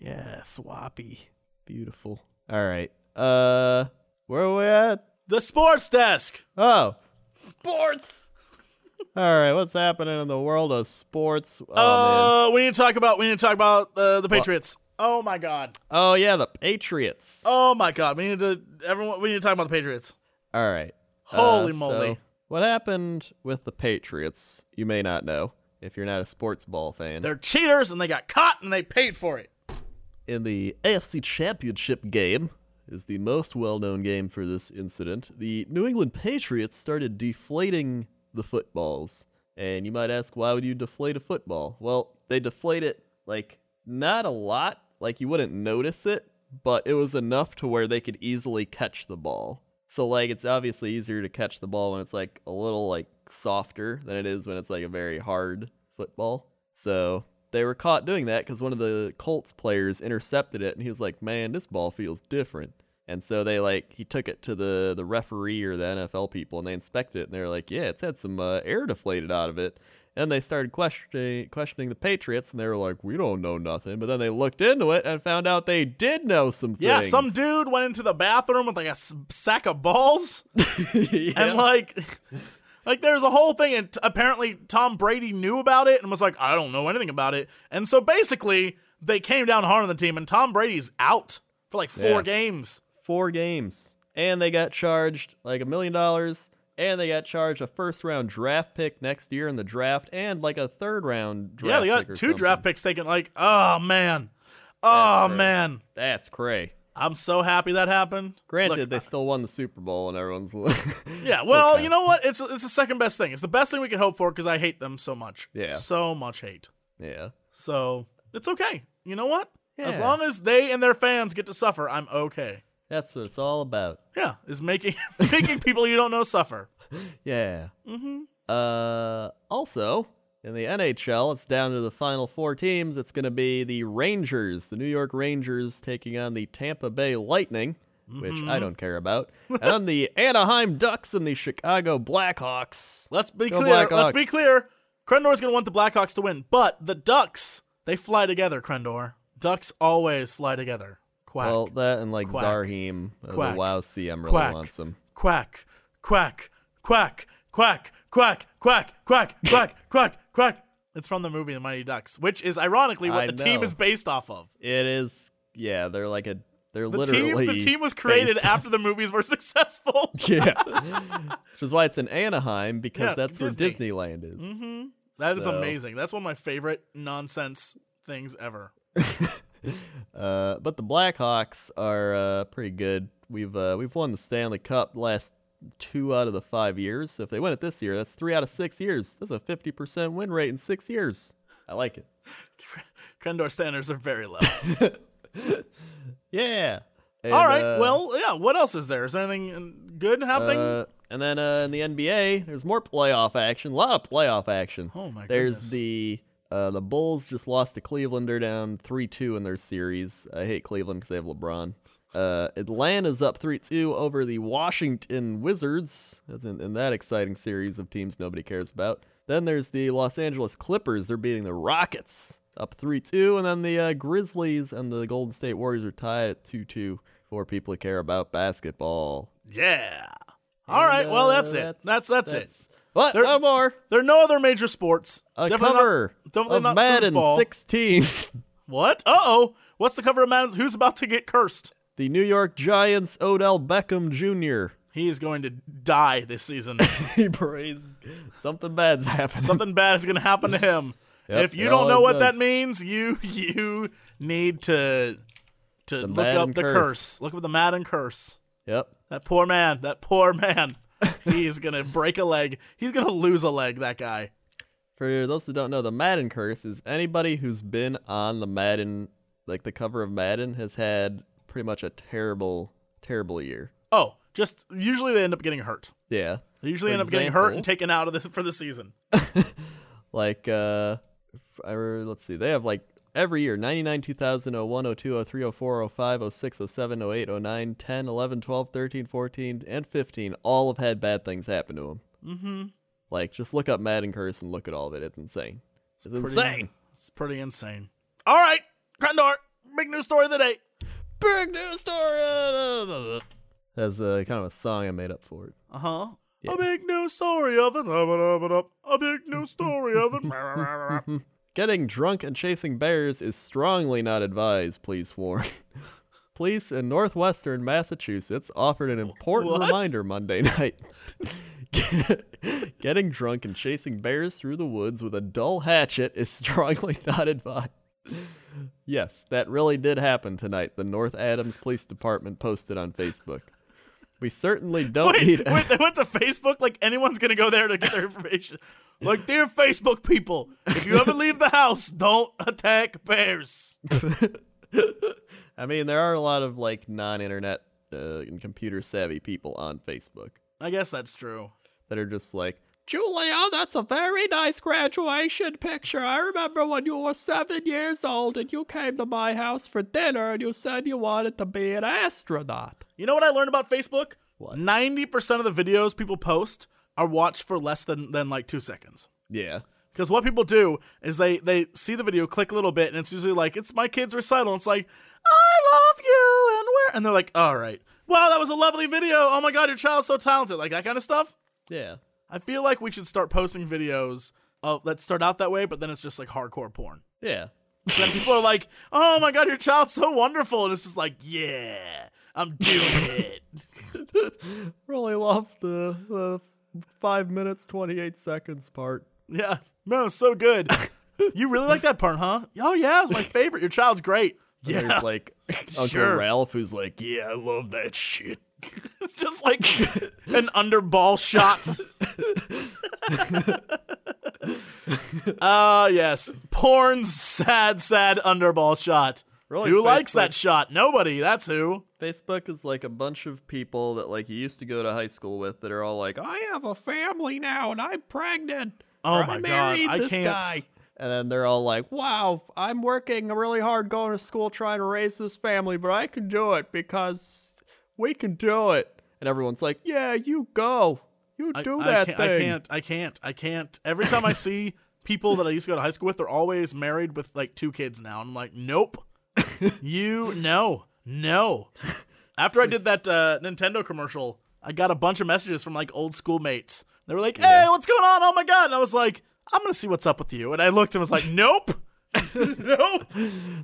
[0.00, 1.18] Yeah, swappy.
[1.66, 2.20] Beautiful.
[2.50, 2.90] All right.
[3.14, 3.84] Uh,
[4.26, 5.04] where are we at?
[5.32, 6.44] The sports desk.
[6.58, 6.94] Oh,
[7.34, 8.30] sports.
[9.16, 11.62] All right, what's happening in the world of sports?
[11.70, 12.50] Oh man.
[12.50, 14.76] Uh, we need to talk about we need to talk about uh, the Patriots.
[14.98, 15.78] Oh my god.
[15.90, 17.42] Oh yeah, the Patriots.
[17.46, 18.18] Oh my god.
[18.18, 19.22] We need to everyone.
[19.22, 20.18] We need to talk about the Patriots.
[20.52, 20.94] All right.
[21.22, 22.08] Holy Uh, moly.
[22.14, 22.18] so
[22.48, 24.66] what happened with the Patriots?
[24.76, 27.22] You may not know if you're not a sports ball fan.
[27.22, 29.48] They're cheaters and they got caught and they paid for it.
[30.26, 32.50] in the AFC Championship game
[32.88, 35.30] is the most well-known game for this incident.
[35.38, 39.26] The New England Patriots started deflating the footballs.
[39.56, 41.76] And you might ask, why would you deflate a football?
[41.78, 46.26] Well, they deflate it like not a lot, like you wouldn't notice it,
[46.62, 49.62] but it was enough to where they could easily catch the ball.
[49.88, 53.06] So like it's obviously easier to catch the ball when it's like a little like
[53.28, 56.48] softer than it is when it's like a very hard football.
[56.74, 60.82] So they were caught doing that because one of the Colts players intercepted it and
[60.82, 62.72] he was like, "Man, this ball feels different."
[63.08, 66.58] And so they like he took it to the the referee or the NFL people
[66.58, 69.30] and they inspected it and they were like, "Yeah, it's had some uh, air deflated
[69.30, 69.78] out of it."
[70.14, 73.98] And they started questioning questioning the Patriots and they were like, "We don't know nothing."
[73.98, 76.82] But then they looked into it and found out they did know some things.
[76.82, 80.44] Yeah, some dude went into the bathroom with like a s- sack of balls
[80.94, 81.32] Yeah.
[81.36, 81.98] and like
[82.86, 86.20] like there's a whole thing and t- apparently Tom Brady knew about it and was
[86.20, 87.48] like I don't know anything about it.
[87.70, 91.40] And so basically they came down hard on the team and Tom Brady's out
[91.70, 92.22] for like 4 Yeah.
[92.22, 92.80] games.
[93.02, 93.96] four games.
[94.14, 96.48] And they got charged like a million dollars.
[96.78, 100.40] And they got charged a first round draft pick next year in the draft and
[100.42, 104.30] like a third round draft yeah, they got two draft picks taken like oh man.
[104.82, 105.36] Oh great.
[105.36, 105.82] man.
[105.94, 106.72] That's cray.
[106.94, 108.40] I'm so happy that happened.
[108.48, 110.54] Granted, Look, they still won the Super Bowl and everyone's
[111.24, 112.24] Yeah, well, you know what?
[112.24, 113.32] It's it's the second best thing.
[113.32, 115.48] It's the best thing we could hope for because I hate them so much.
[115.54, 115.76] Yeah.
[115.76, 116.68] so much hate.
[116.98, 117.30] Yeah.
[117.52, 118.82] So it's okay.
[119.04, 119.50] You know what?
[119.78, 119.88] Yeah.
[119.88, 122.62] As long as they and their fans get to suffer, I'm okay.
[122.88, 124.00] That's what it's all about.
[124.14, 124.94] Yeah, is making
[125.32, 126.68] making people you don't know suffer.
[127.24, 127.68] Yeah.
[127.88, 128.24] Mm-hmm.
[128.46, 130.06] Uh, also,
[130.44, 132.96] in the NHL, it's down to the final four teams.
[132.96, 137.16] It's going to be the Rangers, the New York Rangers, taking on the Tampa Bay
[137.16, 137.76] Lightning.
[138.08, 138.50] which Mm-hmm.
[138.50, 139.30] I don't care about.
[139.60, 143.06] and the Anaheim Ducks and the Chicago Blackhawks.
[143.10, 143.74] Let's be Go clear.
[143.88, 144.28] Let's be Blackhawks.
[144.28, 144.68] clear.
[145.06, 149.14] Crendor's going to want the Blackhawks to win, but the Ducks, they fly together, Krendor.
[149.38, 150.98] Ducks always fly together.
[151.26, 151.46] Quack.
[151.46, 152.44] Well, that and like Quack.
[152.44, 153.52] Zarhym, Quack.
[153.54, 154.52] the WoW CM really Quack.
[154.54, 154.96] wants him.
[155.14, 155.64] quack,
[156.02, 156.50] quack,
[156.82, 160.64] quack, quack, quack, quack, quack, quack, quack, quack.
[160.94, 163.72] It's from the movie The Mighty Ducks, which is ironically what I the team is
[163.72, 164.48] based off of.
[164.60, 165.88] It is, yeah.
[165.88, 166.36] They're like a,
[166.74, 167.46] they're The team, literally.
[167.46, 170.10] the team was created based- after the movies were successful.
[170.26, 170.52] yeah,
[171.52, 174.90] which is why it's in Anaheim because Yeah, that's where Disneyland is.
[175.18, 175.94] That is So- amazing.
[175.94, 178.72] That's one of my favorite nonsense things ever.
[180.12, 183.08] Uh, but the Blackhawks are uh, pretty good.
[183.28, 185.32] We've uh, we've won the Stanley Cup last
[185.78, 187.10] two out of the five years.
[187.10, 189.16] So if they win it this year, that's three out of six years.
[189.18, 191.32] That's a fifty percent win rate in six years.
[191.68, 192.06] I like it.
[193.22, 194.40] Crendor standards are very low.
[196.30, 196.80] Yeah.
[197.22, 197.62] And, All right.
[197.62, 198.32] uh, well, yeah.
[198.32, 199.04] What else is there?
[199.04, 200.58] Is there anything good happening?
[200.58, 203.72] Uh, and then uh, in the NBA, there's more playoff action.
[203.72, 204.90] A lot of playoff action.
[204.94, 205.28] Oh, my god.
[205.28, 205.70] There's goodness.
[205.70, 206.20] the
[206.50, 208.28] uh, the Bulls just lost to Cleveland.
[208.28, 210.26] They're down three two in their series.
[210.34, 211.74] I hate Cleveland because they have LeBron.
[212.14, 216.22] Uh, Atlanta's up three two over the Washington Wizards.
[216.28, 219.02] That's in, in that exciting series of teams nobody cares about.
[219.26, 221.06] Then there's the Los Angeles Clippers.
[221.08, 225.32] They're beating the Rockets up three two, and then the uh, Grizzlies and the Golden
[225.32, 227.00] State Warriors are tied at two two.
[227.30, 229.30] For people who care about basketball.
[229.50, 230.06] yeah.
[230.68, 231.08] All right.
[231.08, 231.76] Well, uh, that's it.
[231.82, 232.50] That's that's, it.
[232.92, 233.14] What?
[233.14, 233.72] There- no more.
[233.88, 235.22] There are no other major sports.
[235.38, 237.36] A Definitely not- cover definitely of not Madden foosball.
[237.38, 238.04] 16.
[238.66, 239.02] What?
[239.06, 239.54] Uh oh.
[239.78, 240.54] What's the cover of Madden?
[240.54, 241.74] Who's about to get cursed?
[241.96, 244.74] The New York Giants Odell Beckham Jr.
[244.92, 246.78] He is going to die this season.
[247.16, 247.86] he prays
[248.38, 249.44] something bad's happening.
[249.44, 250.94] Something bad is going to happen to him.
[251.28, 255.18] Yep, if you don't know what that means, you you need to
[255.86, 256.74] to The look Madden up the curse.
[256.74, 257.20] curse.
[257.20, 258.38] Look up the Madden curse.
[258.66, 258.88] Yep.
[259.08, 259.80] That poor man.
[259.82, 260.76] That poor man.
[261.24, 262.58] he is going to break a leg.
[262.76, 263.78] He's going to lose a leg.
[263.78, 264.30] That guy.
[264.96, 269.08] For those who don't know, the Madden curse is anybody who's been on the Madden,
[269.46, 273.70] like the cover of Madden, has had pretty much a terrible, terrible year.
[273.92, 275.90] Oh, just usually they end up getting hurt.
[276.08, 276.38] Yeah.
[276.62, 278.92] They usually For end up getting hurt and taken out of the for the season.
[280.14, 280.98] Like, uh,
[281.64, 286.34] I let's see, they have like every year 99, 2000, 01, 02, 03, 04, 05,
[286.34, 291.24] 06, 07, 08, 09, 10, 11, 12, 13, 14, and 15 all have had bad
[291.24, 292.00] things happen to them.
[292.26, 292.62] Mm-hmm.
[293.10, 295.02] Like, just look up Madden Curse and look at all of it.
[295.02, 295.62] It's insane.
[295.96, 296.68] It's, Pretty- insane.
[296.92, 297.88] It's pretty insane.
[298.26, 298.60] All right,
[299.00, 299.34] Crendor,
[299.78, 300.56] big news story of the day.
[301.22, 303.20] Big news story.
[303.74, 305.54] That's uh, kind of a song I made up for it.
[305.70, 306.06] Uh huh.
[306.42, 306.52] Yeah.
[306.52, 307.80] A big news story of the
[308.84, 311.22] a big news story of the.
[311.54, 315.44] Getting drunk and chasing bears is strongly not advised, police warn.
[316.34, 319.66] Police in northwestern Massachusetts offered an important What?
[319.66, 320.80] reminder Monday night.
[322.80, 327.28] Getting drunk and chasing bears through the woods with a dull hatchet is strongly not
[327.28, 327.68] advised.
[328.84, 333.42] Yes, that really did happen tonight, the North Adams Police Department posted on Facebook.
[334.20, 336.56] We certainly don't wait, need wait, they went to Facebook.
[336.60, 338.58] Like anyone's gonna go there to get their information.
[339.00, 343.76] Like, dear Facebook people, if you ever leave the house, don't attack bears.
[345.58, 349.80] I mean, there are a lot of like non-internet uh, and computer savvy people on
[349.80, 351.50] Facebook I guess that's true.
[351.88, 356.00] that are just like, Julia, that's a very nice graduation picture.
[356.00, 359.82] I remember when you were seven years old and you came to my house for
[359.82, 362.84] dinner and you said you wanted to be an astronaut.
[362.96, 364.14] You know what I learned about Facebook?
[364.38, 364.58] What?
[364.58, 366.66] Ninety percent of the videos people post
[366.96, 369.08] are watched for less than than like two seconds.
[369.30, 369.60] Yeah.
[369.92, 372.96] Because what people do is they they see the video, click a little bit, and
[372.96, 374.52] it's usually like it's my kid's recital.
[374.52, 374.88] And it's like
[375.24, 378.86] I love you and where, and they're like, all right, wow, that was a lovely
[378.86, 379.16] video.
[379.30, 381.36] Oh my god, your child's so talented, like that kind of stuff.
[381.70, 381.96] Yeah.
[382.32, 385.78] I feel like we should start posting videos of, that start out that way, but
[385.80, 387.02] then it's just like hardcore porn.
[387.20, 387.48] Yeah.
[387.98, 391.14] Then people are like, oh my god, your child's so wonderful, and it's just like,
[391.22, 393.42] yeah, I'm doing it.
[394.86, 396.40] Really love the, the
[397.00, 399.06] five minutes, 28 seconds part.
[399.28, 400.70] Yeah, no, so good.
[401.34, 402.46] You really like that part, huh?
[402.58, 403.60] Oh yeah, it's my favorite.
[403.60, 404.38] Your child's great.
[404.64, 405.36] And Yeah, There's like
[405.68, 406.16] Uncle Sure.
[406.16, 408.40] Ralph who's like, yeah, I love that shit.
[409.00, 409.60] It's just like
[410.34, 411.68] an underball shot.
[415.40, 419.22] Ah, yes, porn's sad, sad underball shot.
[419.48, 420.72] Really, who likes that shot?
[420.72, 421.20] Nobody.
[421.20, 421.84] That's who.
[422.00, 425.06] Facebook is like a bunch of people that like you used to go to high
[425.06, 428.82] school with that are all like, I have a family now and I'm pregnant.
[429.04, 430.24] Oh or my I God, married I this can't.
[430.24, 430.62] guy.
[430.96, 434.84] And then they're all like, Wow, I'm working really hard going to school trying to
[434.84, 437.51] raise this family, but I can do it because
[437.96, 439.00] we can do it.
[439.20, 441.00] And everyone's like, yeah, you go.
[441.38, 442.30] You do I, that can't, thing.
[442.30, 442.66] I can't.
[442.70, 443.20] I can't.
[443.22, 443.80] I can't.
[443.84, 444.74] Every time I see
[445.04, 447.54] people that I used to go to high school with, they're always married with like
[447.54, 448.20] two kids now.
[448.20, 449.02] I'm like, nope.
[449.80, 451.68] you no no.
[452.38, 455.90] After I did that uh, Nintendo commercial, I got a bunch of messages from like
[455.94, 456.84] old schoolmates.
[457.06, 458.22] They were like, "Hey, what's going on?
[458.22, 460.62] Oh my god!" And I was like, "I'm gonna see what's up with you." And
[460.62, 461.72] I looked and was like, "Nope,
[462.34, 463.12] nope."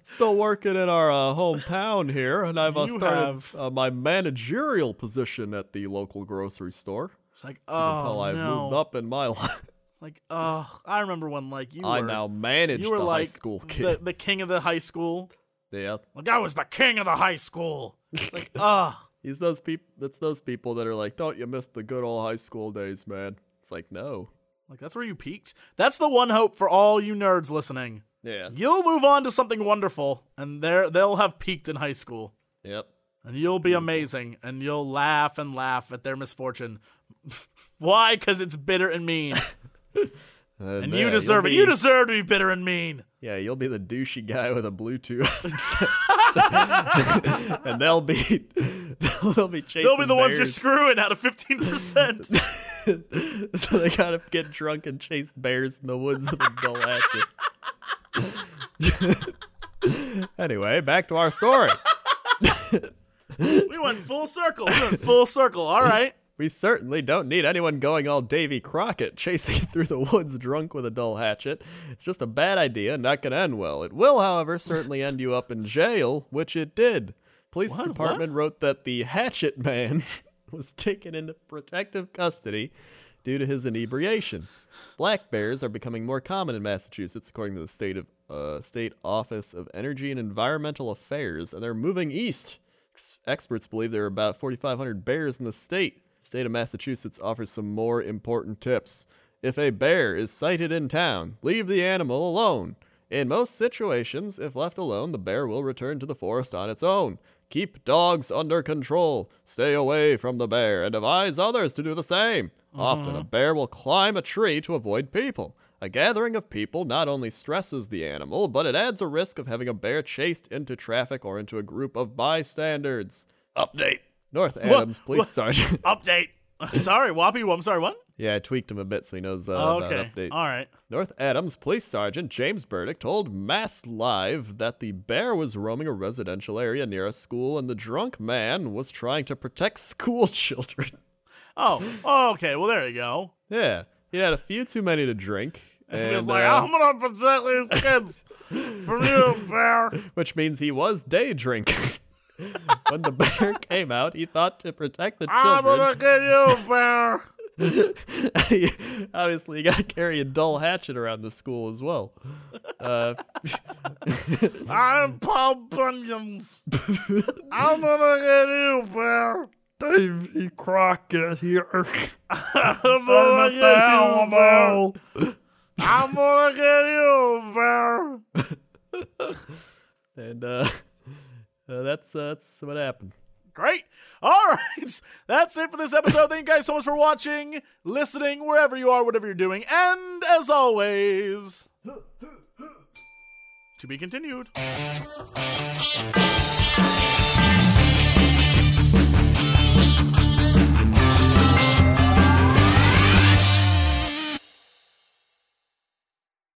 [0.04, 3.90] Still working in our uh, hometown here, and I've uh, You started have- uh, my
[3.90, 7.10] managerial position at the local grocery store.
[7.34, 7.80] It's like, Until
[8.18, 8.62] oh I've no.
[8.64, 12.06] moved up in my life, It's like, oh, I remember when like you I were
[12.06, 14.04] now manage you were the like high school the, kids.
[14.04, 15.30] the king of the high school.
[15.70, 17.96] yeah, Like I was the king of the high school.
[18.12, 19.08] It's like, ah.
[19.22, 19.86] he's those people.
[19.98, 23.06] That's those people that are like, "Don't you miss the good old high school days,
[23.06, 24.30] man?" It's like, no.
[24.68, 25.54] Like that's where you peaked.
[25.76, 28.02] That's the one hope for all you nerds listening.
[28.28, 28.48] Yeah.
[28.54, 32.86] You'll move on to something wonderful, and they they'll have peaked in high school, Yep.
[33.24, 36.80] and you'll be amazing, and you'll laugh and laugh at their misfortune.
[37.78, 38.16] Why?
[38.16, 39.34] Because it's bitter and mean,
[39.96, 40.00] uh,
[40.60, 41.50] and yeah, you you'll deserve it.
[41.50, 43.04] be- You deserve to be bitter and mean.
[43.20, 45.26] Yeah, you'll be the douchey guy with a Bluetooth,
[47.64, 48.44] and they'll be
[49.34, 49.82] they'll, be chasing.
[49.88, 52.26] They'll be the ones you're screwing out of fifteen percent.
[52.26, 57.24] so they gotta get drunk and chase bears in the woods with a dull hatchet.
[60.38, 61.70] anyway, back to our story.
[63.38, 64.66] we went full circle.
[64.66, 65.62] We went full circle.
[65.62, 66.14] All right.
[66.36, 70.86] We certainly don't need anyone going all Davy Crockett chasing through the woods drunk with
[70.86, 71.62] a dull hatchet.
[71.90, 73.82] It's just a bad idea, not gonna end well.
[73.82, 77.14] It will, however, certainly end you up in jail, which it did.
[77.50, 77.88] Police What?
[77.88, 80.04] department wrote that the hatchet man
[80.52, 82.70] was taken into protective custody
[83.28, 84.48] due to his inebriation.
[84.96, 88.94] Black bears are becoming more common in Massachusetts, according to the state of uh, state
[89.04, 92.56] office of energy and environmental affairs, and they're moving east.
[92.94, 96.00] Ex- Experts believe there are about 4,500 bears in the state.
[96.22, 99.06] The state of Massachusetts offers some more important tips.
[99.42, 102.76] If a bear is sighted in town, leave the animal alone.
[103.10, 106.82] In most situations, if left alone, the bear will return to the forest on its
[106.82, 107.18] own.
[107.50, 109.30] Keep dogs under control.
[109.44, 112.50] Stay away from the bear and advise others to do the same.
[112.74, 113.28] Often, a mm-hmm.
[113.28, 115.56] bear will climb a tree to avoid people.
[115.80, 119.46] A gathering of people not only stresses the animal, but it adds a risk of
[119.46, 123.24] having a bear chased into traffic or into a group of bystanders.
[123.56, 124.00] Update
[124.32, 125.28] North Adams Police what?
[125.28, 125.82] Sergeant.
[125.84, 126.28] Update.
[126.74, 127.42] sorry, Whoppy.
[127.42, 127.78] I'm sorry.
[127.78, 127.96] What?
[128.18, 130.28] Yeah, I tweaked him a bit so he knows uh, Oh, about updates.
[130.32, 130.68] All right.
[130.90, 135.92] North Adams Police Sergeant James Burdick told Mass Live that the bear was roaming a
[135.92, 140.90] residential area near a school and the drunk man was trying to protect school children.
[141.56, 141.80] Oh.
[142.04, 142.54] oh okay.
[142.56, 143.32] Well, there you go.
[143.48, 145.62] yeah, he had a few too many to drink.
[145.90, 149.88] He And, was like, uh, I'm gonna protect these kids from you, bear.
[150.12, 151.92] which means he was day drinking.
[152.90, 155.46] when the bear came out, he thought to protect the children.
[155.46, 157.22] I'm gonna get you, bear.
[159.14, 162.12] Obviously, you gotta carry a dull hatchet around the school as well.
[162.78, 163.14] Uh,
[164.68, 166.46] I'm Paul Bunyan.
[167.50, 169.48] I'm gonna get you, bear.
[169.80, 171.84] Davy Crockett here.
[172.30, 174.92] I'm gonna get you, bear.
[175.80, 178.20] I'm gonna get you, bear.
[180.16, 180.68] and uh,
[181.68, 183.14] uh, that's uh, that's what happened.
[183.58, 183.86] Great.
[184.22, 185.00] All right.
[185.26, 186.30] That's it for this episode.
[186.30, 189.64] Thank you guys so much for watching, listening, wherever you are, whatever you're doing.
[189.68, 191.66] And as always,
[193.80, 194.48] to be continued.